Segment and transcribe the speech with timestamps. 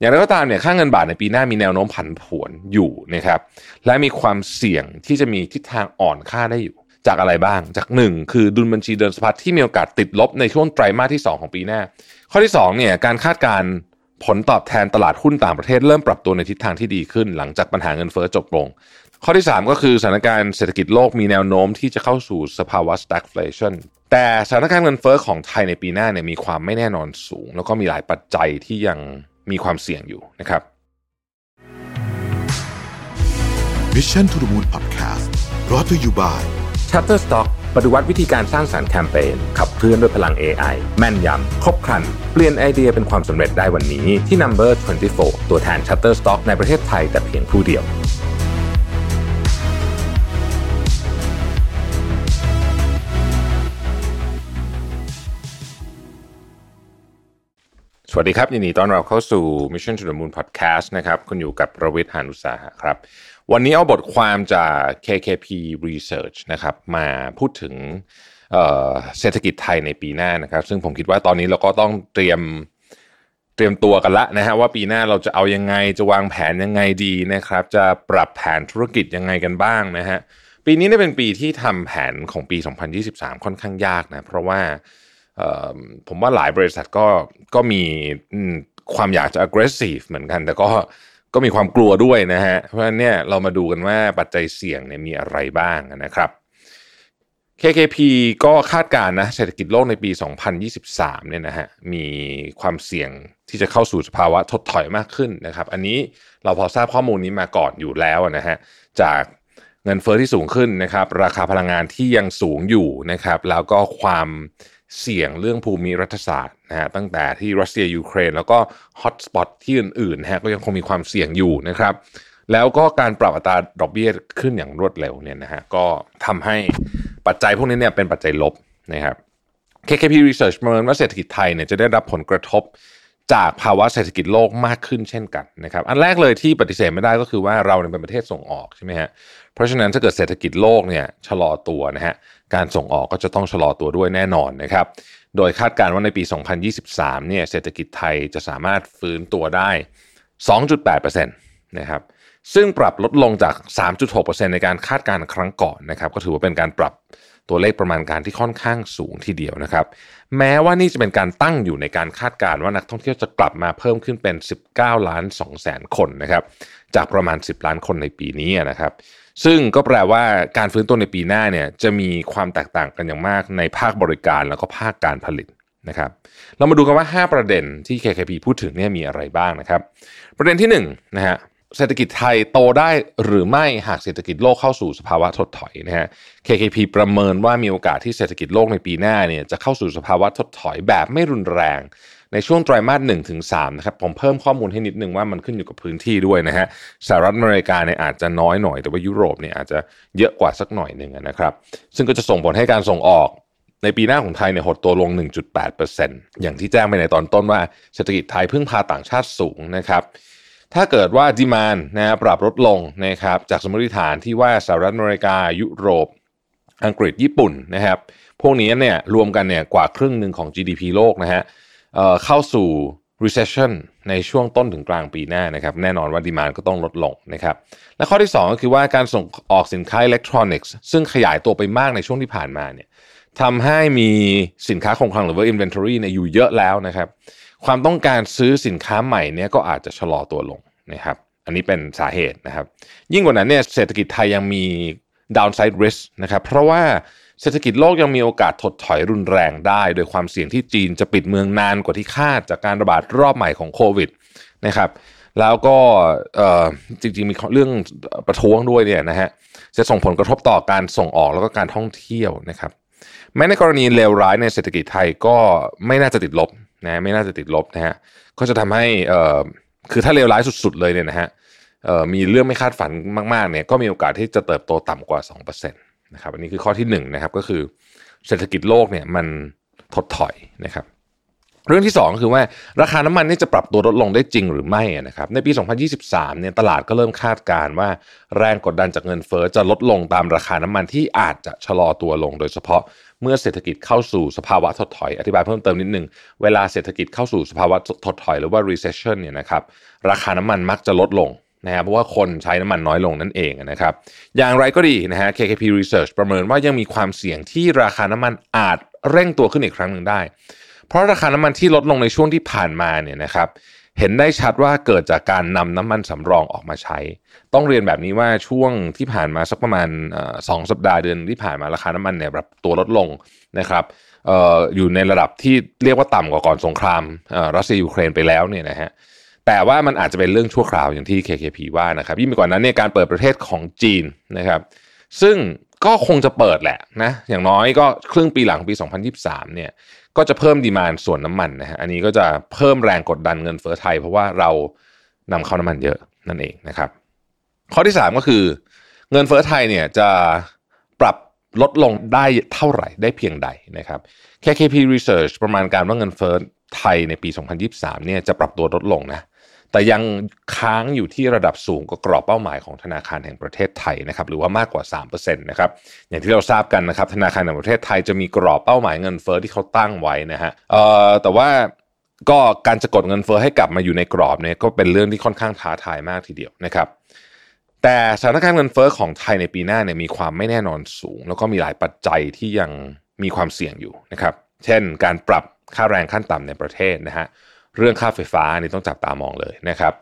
[0.00, 3.40] อย่างไรก็ตามเนี่ยค่าเงินบาทในปีหน้ามีแนวโน้มผันผวนอยู่นะครับ
[3.86, 6.76] และมีความเสี่ยงที่จะมีทิศทางอ่อนค่าได้อยู่
[7.06, 11.80] จากอะไรบ้างจากหนึ่งคือดุลบัญชีเดินสะพัดที่มีโอกาสติดลบในช่วงไตรมาสที่ 2 ของปีหน้า
[12.30, 13.62] ข้อที่2เนี่ยการคาดการ
[14.24, 18.66] ผลตอบแทนตลาดหุ้นต่างประเทศเริ่มปรับตัวในทิศทางที่ดีขึ้น หลังจากปัญหาเงินเฟ้อจบลง
[19.24, 23.74] ข้อที่ 3 ก็คือสถานการณ์เศรษฐกิจโลกมีแนวโน้มที่จะเข้าสู่สภาวะ stagflation
[24.12, 28.98] แต่สถานการณ์เงินเฟ้อของไทยในปีหน้าเนี่ยมีความไม่แน่นอนสูง แล้วก็มีหลายปัจจัยที่ยัง
[29.52, 30.62] มีความเสี่ยงอยู่นะครับ
[33.96, 35.30] Mission to the Moon Podcast
[35.68, 36.40] brought to you by
[36.90, 44.70] Shutterstock ปฏิวัติวิธีการสร้างสารรค์แคมเปญขับเคลื่อนด้วยพลัง AI แม่นยำ ครบครัน เปลี่ยนไอเดียเป็นความสำเร็จได้วันนี้ที่ Number
[45.10, 47.82] 24 ตัวแทน Shutterstock ในประเทศไทยแต่เพียงผู้เดียว
[58.22, 62.96] วัสดีครับ ยินดีต้อนรับเข้าสู่ Mission to the Moon Podcast นะครับ คุณอยู่กับประวิทยหานุสาหะครับ
[63.52, 65.48] วันนี้เอาบทความจาก KKP
[65.86, 67.06] Research นะครับ มา
[67.38, 67.74] พูดถึง
[68.52, 72.40] เเศรษฐกิจไทยในปีหน้านะครับ ซึ่งผมคิดว่าตอนนี้เราก็ต้องเตรียม
[73.56, 80.18] เตรียมตัวกันละนะฮะว่าปีหน้าเราจะเอายังไงจะวางแผนยังไงดีนะครับ จะปรับแผนธุรกิจยังไงกันบ้างนะฮะ
[80.66, 82.58] ปีนี้เนี่ยเป็นปีที่ทำแผนของปี
[83.00, 84.60] 2023 ค่อนข้างยากนะเพราะว่า
[86.08, 87.06] ผมว่าหลายบริษัทก็
[87.54, 87.82] ก็มี
[88.96, 90.68] ความอยากจะ aggressive เหมือนกัน แต่ก็
[91.34, 96.30] ก็มีความกลัวด้วยนะฮะ เพราะฉะนั้นเนี่ยเรามาดูกันว่าปัจจัยเสี่ยงเนี่ยมีอะไรบ้างนะครับ
[97.62, 97.96] KKP
[98.44, 100.10] ก็คาดการณ์นะเศรษฐกิจโลกในปี
[100.70, 102.04] 2023 เนี่ยนะฮะมี
[102.60, 103.10] ความเสี่ยง
[103.48, 105.98] ที่จะเข้าสู่สภาวะถดถอยมากขึ้นนะครับ อันนี้
[106.44, 108.56] เราพอทราบข้อมูลนี้มาก่อนอยู่แล้วนะฮะ
[109.00, 109.22] จาก
[109.84, 114.28] เงินเฟอ้อที่สูงขึ้นนะครับ ราคาพลังงานที่ยังสูงอยู่นะครับ แล้วก็ความ
[115.00, 118.58] เสี่ยงเรื่องภูมิรัฐศาสตร์นะฮะตั้งแต่ที่รัสเซียยูเครน แล้วก็
[119.00, 121.94] hotspot ที่อื่นๆนะฮะก็ยังคงมีความเสี่ยงอยู่นะครับ
[122.52, 124.10] แล้วก็การปรับอัตราดอกเบี้ย
[124.40, 125.84] ขึ้นอย่างรวดเร็วเนี่ยนะฮะก็
[126.26, 126.56] ทำให้
[127.26, 128.54] ปัจจัยพวกนี้เนี่ยเป็นปัจจัยลบ
[128.92, 129.16] นะครับ
[129.88, 132.62] KKP Research ประเมินว่าเศรษฐกิจไทยเนี่ยจะได้รับผลกระทบ
[133.32, 139.08] จากภาวะเศรษฐกิจโลกมากขึ้นเช่นกันนะครับ อันแรกเลยที่ปฏิเสธไม่ได้ก็คือว่าเราเป็นประเทศส่งออกใช่ไหมฮะ
[139.54, 142.14] เพราะฉะนั้นถ้าเกิดเศรษฐกิจโลกเนี่ยชะลอตัวนะฮะ
[142.54, 144.86] การส่งออกก็จะต้องชะลอตัวด้วยแน่นอนนะครับ
[145.36, 146.22] โดยคาดการณ์ว่าในปี
[146.76, 149.70] 2023 เนี่ยเศรษฐกิจไทยจะสามารถฟื้นตัวได้
[150.50, 152.02] 2.8%นะครับ
[152.54, 153.54] ซึ่งปรับลดลงจาก
[154.04, 156.92] 3.6%ในการคาดการณ์ครั้งก่อนนะครับ ก็ถือว่าเป็นการปรับ
[157.50, 159.86] ตัวเลขประมาณการที่ค่อนข้างสูงทีเดียวนะครับ
[160.38, 164.36] แม้ว่านี่จะเป็นการตั้งอยู่ในการคาดการณ์ว่านักท่องเที่ยวจะกลับมาเพิ่มขึ้นเป็น
[164.72, 166.42] 19 ล้าน2แสนคนนะครับ
[166.94, 168.92] จากประมาณ 10 ล้านคนในปีนี้นะครับ
[169.44, 170.22] ซึ่งก็แปลว่า
[170.58, 175.48] การฟื้นตัวในปีหน้าเนี่ยจะมีความแตกต่างกันอย่างมากในภาคบริการแล้วก็ภาคการผลิต
[175.88, 176.10] นะครับ
[176.56, 179.80] เรามาดูกันว่า 5 ประเด็นที่ KKP พูดถึงเนี่ยมีอะไรบ้างนะครับ
[180.38, 180.76] ประเด็นที่1น
[181.16, 181.36] นะฮะ
[181.76, 182.90] เศรษฐกิจไทยโตได้
[183.24, 186.06] หรือไม่หากเศรษฐกิจโลกเข้าสู่สภาวะถดถอยนะฮะ
[186.46, 191.80] KKP ประเมินว่ามีโอกาสที่เศรษฐกิจโลกในปีหน้าเนี่ยจะเข้าสู่สภาวะถดถอยแบบไม่รุนแรง
[192.32, 196.66] ในช่วงไตรมาสหนึ่งถึงสามนะครับผมเพิ่มข้อมูลให้นิดนึงว่ามันขึ้นอยู่กับพื้นที่ด้วยนะฮะ
[197.08, 199.78] สหรัฐอเมริกาเนี่ยอาจจะน้อยหน่อย แต่ว่ายุโรปเนี่ยอาจจะ
[200.18, 201.52] เยอะกว่าสักหน่อยหนึ่งนะครับ
[201.96, 203.28] ซึ่งก็จะส่งผลให้การส่งออก
[203.84, 205.10] ในปีหน้าของไทยเนี่ยหดตัวลง
[205.76, 207.60] 1.8%อย่างที่แจ้งไปในตอนต้นว่า
[207.94, 210.02] เศรษฐกิจไทยพึ่งพาต่างชาติสูงนะครับ
[210.74, 216.08] ถ้าเกิดว่าดีมานนะปรับลดลงนะครับจากสมมติฐานที่ว่าสหรัฐอเมริกายุโรป
[216.84, 217.98] อังกฤษญี่ปุ่นนะครับ
[218.42, 221.42] พวกนี้เนี่ยรวมกันเนี่ยกว่าครึ่งหนึ่งของ GDP โลกนะฮะ
[221.94, 222.68] เเข้าสู่
[223.24, 223.72] recession
[224.08, 227.56] ในช่วงต้นถึงกลางปีหน้านะครับ แน่นอนว่า demand ก็ต้องลดลงนะครับ
[227.96, 232.88] และข้อที่ 2 ก็คือว่าการส่งออกสินค้าอิเล็กทรอนิกส์ซึ่งขยายตัวไปมากในช่วงที่ผ่านมาเนี่ย
[233.40, 234.10] ทำให้มี
[234.70, 237.08] สินค้าคงคลังหรือว่า inventory เนี่ยอยู่เยอะแล้วนะครับ
[237.64, 240.60] ความต้องการซื้อสินค้าใหม่เนี่ยก็อาจจะชะลอตัวลง
[240.92, 242.66] นะครับ อันนี้เป็นสาเหตุนะครับ
[243.12, 244.64] ยิ่งกว่านั้นเนี่ยเศรษฐกิจไทยยังมี
[245.36, 246.82] downside risk นะครับ เพราะว่า
[247.40, 254.10] เศรษฐกิจโลกยังมีโอกาสถดถอยรุนแรงได้ โดยความเสี่ยงที่จีนจะปิดเมืองนานกว่าที่คาดจากการระบาดรอบใหม่ของโควิด
[254.66, 254.90] นะครับ
[255.40, 255.76] แล้วก็
[257.00, 257.70] จริงๆมีเรื่อง
[258.26, 259.28] ประท้วงด้วยเนี่ยนะฮะ
[259.76, 262.70] จะส่งผลกระทบต่อการส่งออกแล้วก็การท่องเที่ยวนะครับ
[263.36, 265.36] แม้ในกรณีเลวร้ายในเศรษฐกิจไทยก็
[265.86, 266.50] ไม่น่าจะติดลบ
[266.86, 267.94] นะไม่น่าจะติดลบนะฮะ
[268.38, 268.86] ก็จะทำให้
[269.92, 271.28] คือถ้าเลวร้ายสุดๆเลยเนี่ยนะฮะ
[272.14, 272.90] มีเรื่องไม่คาดฝัน
[273.34, 275.20] มากๆเนี่ยก็มีโอกาสที่จะเติบโตต่ำกว่า
[275.66, 277.62] 2%นะครับอันนี้คือข้อที่1นนะครับก็คือ
[278.26, 279.26] เศรษฐกิจโลกเนี่ยมัน
[279.94, 280.34] ถดถอย
[280.64, 280.84] นะครับ
[281.70, 282.42] เรื่องที่2คือว่า
[282.82, 285.50] ราคาน้ำมันนี่จะปรับตัวลดลงได้จริงหรือไม่นะครับในปี
[285.96, 287.88] 2023 เนี่ยตลาดก็เริ่มคาดการณ์ว่า
[288.38, 292.82] แรงกดดันจากเงินเฟอ้อจะลดลงตามราคาน้ำมันที่อาจจะชะลอตัวลงโดยเฉพาะ
[293.22, 296.06] เมื่อเศรษฐกิจเข้าสู่สภาวะถดถอย อธิบายเพิ่มเติมนิดนึง
[296.42, 299.62] เวลาเศรษฐกิจเข้าสู่สภาวะถดถอยหรือว่า recession เนี่ยนะครับ
[300.10, 301.30] ราคาน้ำมันมักจะลดลง
[301.66, 303.92] นะครับเพราะว่าคนใช้น้ำมันน้อยลงนั่นเองนะครับ
[304.36, 308.78] อย่างไรก็ดีนะฮะ KKP Research ประเมินว่ายังมีความเสี่ยงที่ราคาน้ำมันอาจ
[309.10, 310.20] เร่งตัวขึ้นอีกครั้งหนึ่งได้
[310.90, 313.48] เพราะราคาน้ำมันที่ลดลงในช่วงที่ผ่านมาเนี่ยนะครับ
[313.98, 316.98] เห็นได้ชัดว่าเกิดจากการนำน้ำมันสำรองออกมาใช้
[317.54, 319.88] ต้องเรียนแบบนี้ว่าช่วงที่ผ่านมาสักประมาณ
[320.48, 323.08] สองสัปดาห์เดือนที่ผ่านมาราคาน้ำมันเนี่ยแบบตัวลดลง
[323.58, 323.84] นะครับ
[324.30, 325.54] อออยู่ในระดับที่
[325.84, 327.02] เรียกว่าต่ำกว่าก่อนสงคราม
[327.56, 328.90] รัสเซียยูเครนไปแล้วเนี่ยนะฮะ
[329.46, 334.04] แต่ว่ามันอาจจะเป็นเรื่องชั่วคราวอย่างที่ KKP ว่านะครับยิ่งไปกว่านั้นเนี่ยการเปิดประเทศของจีน
[334.38, 334.60] นะครับ
[335.20, 335.36] ซึ่ง
[335.84, 338.74] ก็คงจะเปิดแหละนะอย่างน้อยก็ครึ่งปีหลังปี
[339.14, 339.70] 2023 เนี่ย
[340.16, 344.50] ก็จะเพิ่มดีมานส่วนน้ำมันนะฮะอันนี้ก็จะเพิ่มแรงกดดันเงินเฟ้อไทย เพราะว่าเรา
[345.32, 345.98] นำเข้าน้ำมันเยอะ
[346.28, 346.88] นั่นเองนะครับ
[347.74, 348.42] ข้อที่ 3 ก็คือ
[349.12, 350.08] เงินเฟ้อไทยเนี่ยจะ
[351.00, 351.16] ปรับ
[351.62, 352.24] ลดลงได้
[352.54, 353.48] เท่าไหร่ได้เพียงใด
[353.78, 354.00] นะครับ
[354.44, 356.34] KKP Research ประมาณการว่าเงินเฟ้อ
[356.76, 357.28] ไทยในปี
[357.68, 359.20] 2023 เนี่ยจะปรับตัวลดลงนะ
[359.72, 360.02] แต่ยัง
[360.56, 365.70] ค้างอยู่ที่ระดับสูงกว่ากรอบเป้าหมายของธนาคารแห่งประเทศไทยนะครับหรือว่ามากกว่า3%นะครับ
[366.08, 371.48] อย่างที่เราทราบกันนะครับธนาคารแห่งประเทศไทยจะมีกรอบเป้าหมายเงินเฟอ้อที่เขาตั้งไว้นะฮะเอ่อแต่ว่า
[372.30, 376.88] ก็การจะกดเงินเฟอ้อให้กลับมาอยู่ในกรอบเนี่ยก็เป็นเรื่องที่ค่อนข้างท้าทายมากทีเดียวนะครับ
[377.82, 382.70] แต่สถานการณ์เงินเฟอ้อของไทยในปีหน้าเนี่ยมีความไม่แน่นอนสูง แล้วก็มีหลายปัจจัยที่ยัง
[383.22, 384.34] มีความเสี่ยงอยู่นะครับ
[384.64, 385.44] เช่น การปรับ
[385.76, 387.26] ค่าแรงขั้นต่ำในประเทศนะฮะ
[387.76, 389.92] เรื่องค่าไฟฟ้านี่ต้องจับตามองเลยนะครับ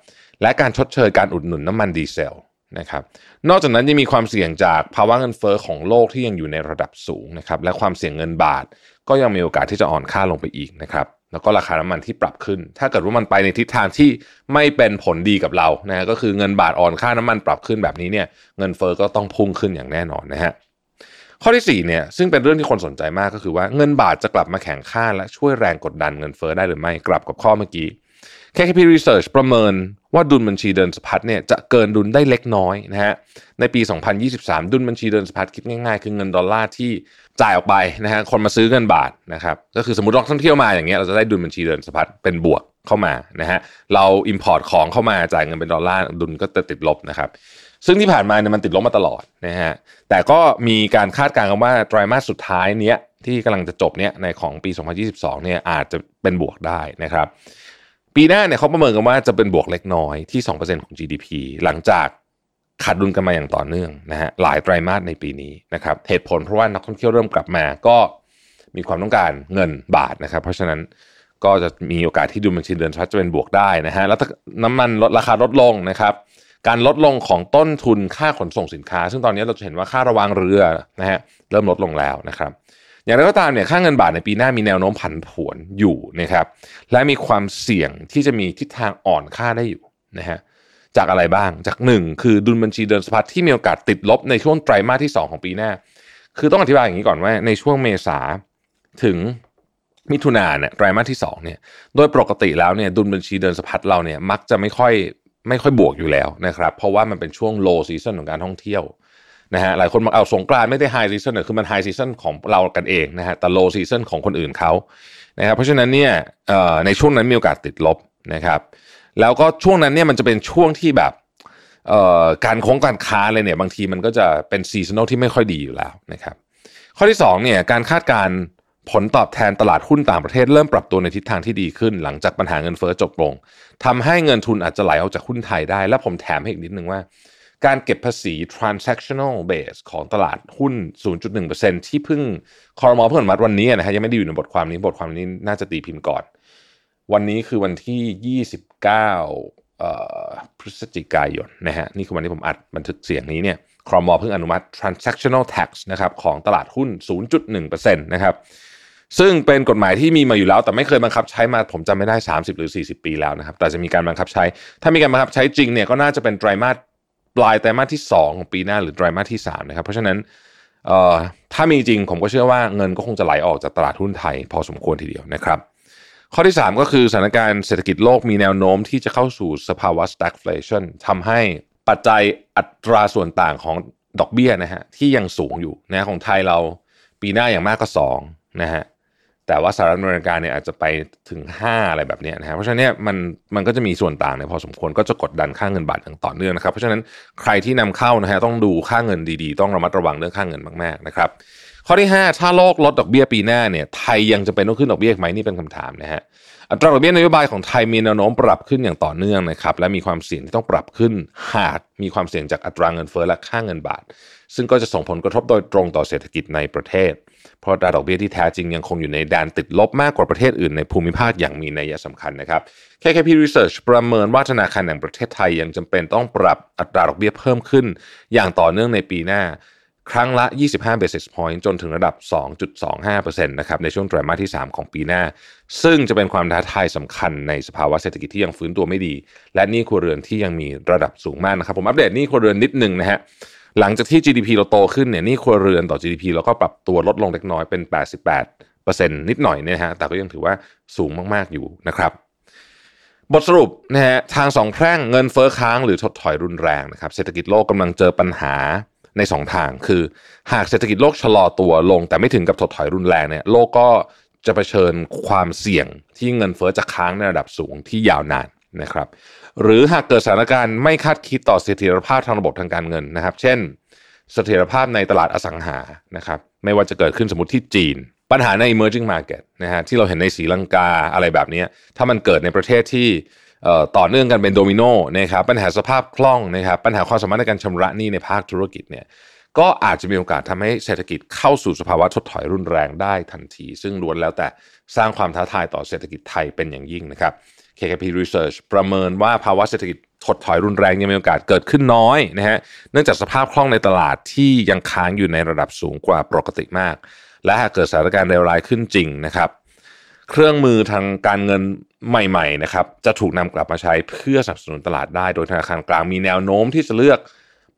[0.43, 2.35] และการชดเชยการอุดหนุนน้ำมันดีเซล
[2.79, 3.03] นะครับ
[3.49, 8.65] นอกจากนั้นยังมีความเสี่ยงจากภาวะเงินเฟอ้อของโลกที่ยังอยู่ในระดับสูงนะครับ และความเสี่ยงเงินบาท
[9.09, 14.11] ก็ยังมีโอกาสที่จะอ่อนค่าลงไปอีกนะครับ แล้วก็ราคาน้ำมันที่ปรับขึ้น ถ้าเกิดว่ามันไปในทิศทางที่
[14.55, 18.27] ไม่เป็นผลดีกับเรานะก็คือเงินบาทอ่อนค่าน้ำมันปรับขึ้นแบบนี้เนี่ย
[18.59, 20.53] เงินเฟ้อก็ต้องพุ่งขึ้นอย่างแน่นอนนะฮะ
[21.43, 27.89] ข้อที่4เนี่ยซึ่งเป็นเรื่องที่คนสนใจมากก็คือว่าเงินบาทจะกลับมาแข็งค่าและช่วยแรงกดดันเงินเฟ้อได้หรือไม่กลับกับข้อเมื่อกี้
[28.57, 29.75] KKP Research ประเมิน
[30.15, 33.15] ว่าดุลบัญชีเดินสะพัดเนี่ยจะเกินดุลได้เล็กน้อยนะฮะ
[33.61, 33.81] ในปี
[34.27, 36.91] 2023 ดุลบัญชีเดินสะพัดคิดง่ายๆ คือเงินดอลลาร์ที่
[37.41, 37.75] จ่ายออกไป
[38.05, 43.59] นะฮะคนมาซื้อเงินบาทนะครับก็คือสมมติเราท่องเที่ยวมาอย่างเงี้ยเราจะได้ดุลบัญชีเดินสะพัดเป็นบวกเข้ามานะฮะ
[43.95, 47.29] เรา import ของเข้ามาจ่ายเงินเป็นดอลลาร์ดุลก็จะติดลบนะครับ
[47.87, 49.73] ซึ่งที่ผ่านมาเนี่ยมันติดลบมาตลอดนะฮะ
[50.09, 54.71] แต่ก็มีการคาดการณ์กันว่าไตรมาสสุดท้ายเนี้ยที่กำลังจะจบเนี้ยในของปี
[55.09, 57.27] 2022เนี่ยอาจจะเป็นบวกได้นะครับ
[58.17, 61.27] ปีหน้าเนี่ยเขาประเมินกันว่าจะเป็นบวกเล็กน้อยที่ 2%ของ GDP
[61.65, 62.07] หลังจาก
[62.85, 67.97] ขาดดุลกันมาอย่างต่อเนื่องนะฮะหลายไตรมาสในปีนี้นะครับเหตุผลเพราะว่านักท่องเที่ยวเริ่มกลับมาก็
[68.77, 70.81] มีความต้องการเงินบาทนะครับ เพราะฉะนั้น
[71.45, 74.19] ก็จะมีโอกาสที่ดุลบัญชีเดินชัดจะเป็นบวกได้นะฮะแล้ว
[74.65, 76.15] น้ำมันลดราคาลดลงนะครับ
[76.67, 80.63] การลดลงของต้นทุนค่าขนส่งสินค้า ซึ่งตอนนี้เราจะเห็นว่าค่าระวางเรือ
[81.01, 81.19] นะฮะ
[81.51, 82.51] เริ่มลดลงแล้วนะครับ
[83.05, 86.47] อย่างไรก็ตามเนี่ยค่าเงินบาทในปีหน้ามีแนวโน้มผันผวนอยู่นะครับ
[86.93, 89.83] และมีความเสี่ยงที่จะมีทิศทางอ่อนค่าได้อยู่
[90.19, 90.39] นะฮะ
[90.97, 95.71] จากอะไรบ้างจากหนึ่งคือดุลบัญชีเดินสะพัดที่มีโอกาสติดลบในช่วงไตรมาสที่ 2 ของปีหน้า
[96.39, 98.19] คือต้องอธิบายอย่างนี้ก่อนว่าในช่วงเมษา
[99.05, 99.17] ถึง
[100.13, 101.59] มิถุนาเนี่ยไตรมาสที่2เนี่ย
[101.97, 104.93] โดยปกติแล้วเนี่ยดุลบัญชีเดินสะพัดเราเนี่ยมักจะไม่ค่อย
[105.49, 108.83] ไม่ค่อยบวกอยู่แล้วนะครับ เพราะว่ามันเป็นช่วง low season ของการท่องเที่ยว
[109.55, 114.73] นะฮะหลายคนมาเอาสงกรานไม่ได้ high season คือมัน high season ของเรากันเองนะฮะแต่ low season ของคนอื่นเขา
[115.39, 116.13] นะครับเพราะฉะนั้นเนี่ย
[116.87, 117.99] ในช่วงนั้นมีโอกาสติดลบ
[118.35, 118.61] นะครับ
[119.21, 121.13] แล้วก็ช่วงนั้นเนี่ยมันจะเป็นช่วงที่แบบ
[122.47, 126.37] การโค้งการค้าเลยเนี่ยบางทีมันก็จะเป็นซีซันอลที่ไม่ค่อยดีอยู่แล้วนะครับ
[126.97, 128.29] ข้อที่2เนี่ยการคาดการ
[128.91, 133.33] ผลตอบแทนตลาดหุ้นต่างประเทศเริ่มปรับตัวในทิศทางที่ดีขึ้น หลังจากปัญหาเงินเฟ้อจบลง
[133.85, 137.01] ทำให้เงินทุนอาจจะไหลออกจากหุ้นไทยได้ และผมแถมให้อีกนิดนึงว่า
[137.67, 140.75] การเก็บภาษี transactional base ของตลาดหุ้น
[141.31, 142.23] 0.1%ที่เพิ่ง
[142.81, 146.23] คอรมอเพิ่งอนุมัติวันนี้นะฮะยังไม่ได้อยู่ในบทความนี้บทความนี้น่าจะตีพิมพ์ก่อน
[147.13, 148.43] วันนี้คือวันที่
[149.65, 153.57] 29พฤศจิกายนนะฮะนี่คือวันที่ผมอัดบันทึกเสียงนี้เนี่ย
[153.89, 156.89] คอรมอเพิ่งอนุมัติ transactional tax นะครับของตลาดหุ้น
[157.43, 158.35] 0.1%นะครับ
[159.19, 164.45] ซึ่งเป็นกฎหมายที่มีมาอยู่แล้ว แต่ไม่เคยบังคับใช้มาผมจำไม่ได้ 30 หรือ 40 ปีแล้วนะครับ แต่จะมีการบังคับใช้
[164.83, 166.77] ถ้ามีการบังคับใช้จริงเนี่ยก็น่าจะเป็นไตรมาส
[167.37, 170.17] ปลายไตรมาสที่ 2 ของปีหน้าหรือไตรมาสที่ 3 นะครับ เพราะฉะนั้น
[170.87, 171.15] เอ่อ
[171.55, 175.59] ถ้ามีจริงผมก็เชื่อว่าเงินก็คงจะไหลออกจากตลาดหุ้นไทย พอสมควรทีเดียวนะครับ
[176.35, 181.41] ข้อที่ 3 ก็คือสถานการณ์เศรษฐกิจโลกมีแนวโน้มที่จะเข้าสู่สภาวะ stagflation ทำให้
[181.89, 182.23] ปัจจัย
[182.57, 183.77] อัตราส่วนต่างของ
[184.21, 186.59] ดอกเบี้ยนะฮะที่ยังสูงอยู่นะของไทยเรา
[187.21, 187.89] ปีหน้าอย่างมากก็
[188.23, 188.83] 2นะฮะ
[189.49, 190.85] แต่ว่าสหรัฐอเมริกาเนี่ยอาจจะไป
[191.31, 193.17] ถึง 5 อะไรแบบนี้นะฮะเพราะฉะนั้นเนี่ยมัน
[193.55, 197.01] มันก็จะมีส่วนต่างเนี่ยพอสมควรก็จะกดดันค่าเงินบาทอย่างต่อเนื่องนะครับ เพราะฉะนั้น
[197.43, 201.31] ใครที่นำเข้านะฮะต้องดูค่าเงินดีๆ ต้องระมัดระวังเรื่องค่าเงินมากๆนะครับ
[201.91, 206.23] ข้อที่ 5 ถ้าโลกลดดอกเบี้ยปีหน้าเนี่ยไทยยังจะเป็นต้องขึ้นดอกเบี้ยไหมนี่เป็นคำถามนะฮะ
[206.71, 211.13] อัตราดอกเบี้ยนโยบายของไทยมีแนวโน้มปรับขึ้นอย่างต่อเนื่องนะครับและมีความเสี่ยงที่ต้องปรับขึ้น
[211.55, 214.03] หากมีความเสี่ยงจากอัตราเงินเฟ้อและค่าเงินบาท
[214.55, 217.13] ซึ่งก็จะส่งผลกระทบโดยตรงต่อเศรษฐกิจในประเทศ
[217.61, 222.61] เพราะอัตราดอกเบี้ยที่แท้จริงยังคงอยู่ในแดนติดลบมากกว่าประเทศอื่นในภูมิภาคอย่างมีนัยสำคัญนะครับ
[223.03, 227.87] KKP Research ประเมินว่าธนาคารแห่งประเทศไทยยังจำเป็นต้องปรับอัตราดอกเบี้ยเพิ่มขึ้น
[228.35, 229.43] อย่างต่อเนื่องในปีหน้า
[230.13, 232.15] ครั้งละ 25 basis point จนถึงระดับ
[232.87, 235.23] 2.25%นะครับในช่วงไตรมาสที่ 3 ของปีหน้า
[235.83, 239.15] ซึ่งจะเป็นความท้าทายสำคัญในสภาวะเศรษฐกิจที่ยังฟื้นตัวไม่ดี
[239.55, 243.19] และหนี้ครัวเรือนที่ยังมีระดับสูงมากนะครับ ผมอัปเดตนี้ครัวเรือนนิดนึงนะฮะ
[243.81, 247.81] หลังจากที่ GDP เราโตขึ้นเนี่ยหนี้ครัวเรือนต่อ GDP เราก็ปรับตัวลดลงเล็กน้อยเป็น
[248.37, 250.55] 88%นิดหน่อยเนี่ยฮะแต่ก็ยังถือว่า
[250.97, 252.13] สูงมากๆอยู่นะครับ
[253.33, 258.55] บทสรุปนะฮะทางสองแพร่งเงินเฟ้อค้างหรือถดถอยรุนแรงนะครับเศรษฐกิจโลกกำลังเจอปัญหา
[259.19, 260.03] ในสองทาง คือ
[260.53, 263.89] หากเศรษฐกิจโลกชะลอตัวลง แต่ไม่ถึงกับถดถอยรุนแรงเนี่ยโลกก็
[264.47, 264.93] จะเผชิญ
[265.27, 265.87] ความเสี่ยง
[266.19, 268.49] ที่เงินเฟ้อจะค้างในระดับสูงที่ยาวนาน
[268.83, 269.09] นะครับ
[269.63, 273.59] หรือหากเกิดสถานการณ์ไม่คาดคิดต่อเสถียรภาพทางระบบทางการเงินนะครับ เช่น
[274.33, 275.79] เสถียรภาพในตลาดอสังหา
[276.17, 277.97] นะครับไม่ว่าจะเกิดขึ้นสมมติที่จีน
[278.33, 281.63] ปัญหาใน emerging market นะฮะที่เราเห็นในสีลังกาอะไรแบบนี้
[281.97, 283.09] ถ้ามันเกิดในประเทศที่
[283.97, 284.83] ต่อเนื่องกันเป็นโดมิโน
[285.19, 289.07] นะครับปัญหาสภาพคล่องนะครับปัญหาความสามารถในการชำระหนี้ในภาคธุรกิจเนี่ย
[289.59, 294.49] ก็อาจจะมีโอกาสทำให้เศรษฐกิจเข้าสู่สภาวะถดถอยรุนแรงได้ทันที ซึ่งล้วนแล้วแต่
[294.97, 297.33] สร้างความท้าทายต่อเศรษฐกิจไทยเป็นอย่างยิ่งนะครับ
[297.79, 299.97] KKP Research ประเมินว่าภาวะเศรษฐกิจ
[300.27, 302.59] ถดถอยรุนแรงยังมีโอกาสเกิดขึ้นน้อยนะฮะ
[302.93, 306.97] เนื่องจากสภาพคล่องในตลาดที่ยังค้างอยู่ในระดับสูงกว่าปกติมาก
[307.45, 309.51] และหากเกิดสถานการณ์เลวร้ายขึ้นจริงนะครับ
[310.31, 311.63] เครื่องมือทางการเงิน
[312.09, 317.19] ใหม่ๆนะครับจะถูกนำกลับมาใช้เพื่อสนับสนุนตลาดได้ โดยธนาคารกลางมีแนวโน้มที่จะเลือก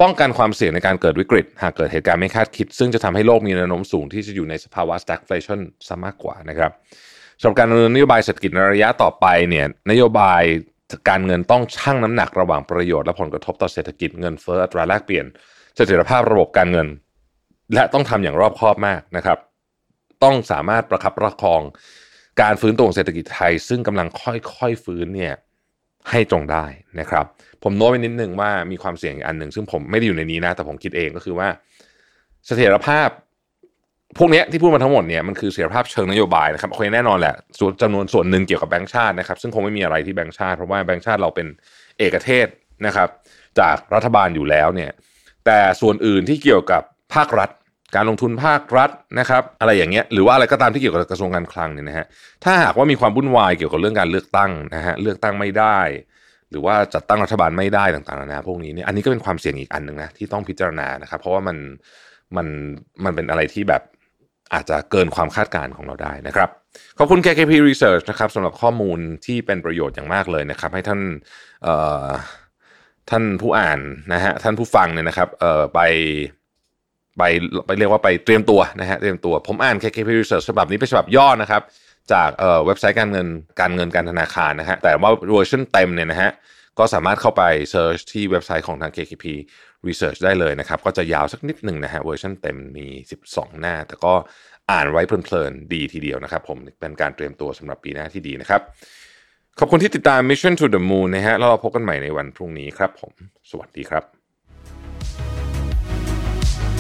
[0.00, 6.70] ป้องกันความเสี่ยงในการเกิดวิกฤต หากเกิดเหตุการณ์ไม่คาดคิด ซึ่งจะทำให้โลกมีแนวโน้มสูงที่จะอยู่ในสภาวะ stagflation ซะมากกว่านะครับ
[7.40, 10.42] สำหรับการดำเนินนโยบายเศรษฐกิจในระยะต่อไปเนี่ยนโยบาย
[11.08, 15.26] การเงินต้องชั่งน้ำหนักระหว่างประโยชน์และผลกระทบต่อเศรษฐกิจเงินเฟ้ออัตราแลกเปลี่ยน
[15.76, 16.86] เสถียรภาพระบบการเงิน
[17.74, 19.38] และต้องทำอย่างรอบคอบมากนะครับ
[20.24, 21.62] ต้องสามารถประคับประคอง
[22.42, 25.34] การฟื้นตัวของเศรษฐกิจไทย ซึ่งกำลังค่อยๆฟื้นเนี่ย
[26.10, 26.64] ให้ตรงได้
[27.00, 27.24] นะครับ
[27.62, 31.48] ผมโน้ตไว้นิดนึงว่ามีความเสี่ยงอันหนึ่งซึ่งผมไม่ได้อยู่ในนี้นะ แต่ผมคิดเองก็คือว่า
[32.46, 33.08] เสถียรภาพ
[34.18, 41.46] พวกนี้ที่พูดมาทั้งหมดเนี่ยมันคือเสถียรภาพเชิงนโยบายนะครับโอเคแน่นอนแหละส่วนจำนวนส่วนหนึ่งเกี่ยวกับแบงก์ชาตินะครับ ซึ่งคงไม่มีอะไรที่แบงก์ชาติเพราะว่าแบงก์ชาติเราเป็น
[41.98, 42.46] เอกเทศ
[42.86, 43.08] นะครับ
[43.60, 44.90] จากรัฐบาลอยู่แล้วเนี่ย
[45.46, 46.82] แต่ส่วนอื่นที่เกี่ยวกับ
[47.14, 47.50] ภาครัฐ
[47.94, 52.06] การลงทุนภาครัฐนะครับอะไรอย่างเงี้ยหรือว่าอะไรก็ตามที่เกี่ยวกับกระทรวงการคลังเนี่ยนะฮะ
[52.44, 55.78] ถ้าหากว่ามีความวุ่นวายเกี่ยวกับเรื่องการเลือกตั้งนะฮะเลือกตั้งไม่ได้
[56.50, 61.56] หรือว่าจัดตั้งรัฐบาลไม่ได้ต่างๆนานาพวกนี้เนี่ยอันนี้ก็เป็นความเสี่ยงอีกอันหนึ่งนะที่ต้องพิจารณานะครับ เพราะว่ามัน
[62.36, 62.46] มัน
[63.04, 63.82] มันเป็นอะไรที่แบบ
[64.54, 66.50] อาจจะเกินความคาดการณ์ของเราได้นะครับ
[66.98, 71.00] ขอบคุณ KKP Research นะครับสำหรับข้อมูลที่เป็นประโยชน์อย่างมากเลยนะครับ ให้ท่าน
[73.10, 73.80] ท่านผู้อ่าน
[74.12, 75.28] นะฮะท่านผู้ฟังเนี่ยนะครับ
[75.74, 75.80] ไป
[77.18, 77.22] ไป
[77.66, 81.62] ไปเรียกว่าไปเตรียมตัวนะฮะเตรียมตัวผมอ่าน KKP Research ฉบับนี้เป็นฉบับย่อนะครับ
[82.12, 83.26] จากเอ่อเว็บไซต์การเงิน
[83.60, 86.30] การเงินการธนาคารนะฮะแต่ว่าเวอร์ชันเต็มเนี่ยนะฮะ
[86.78, 89.24] ก็สามารถเข้าไป search ที่เว็บไซต์ของทาง KKP
[89.86, 92.86] Research ได้เลยนะครับ ก็จะยาวสักนิดหนึ่งนะฮะเวอร์ชันเต็มมี
[93.24, 94.14] 12 หน้า แต่ก็
[94.70, 98.60] อ่านไว้เพลินๆดีทีเดียวนะครับผมเป็นการเตรียมตัวสำหรับปีหน้าที่ดีนะครับ
[99.58, 103.12] ขอบคุณที่ติดตาม Mission to the Moon นะฮะแล้วเราพบกันใหม่ในวันพรุ่งนี้ครับผม
[103.50, 104.19] สวัสดีครับ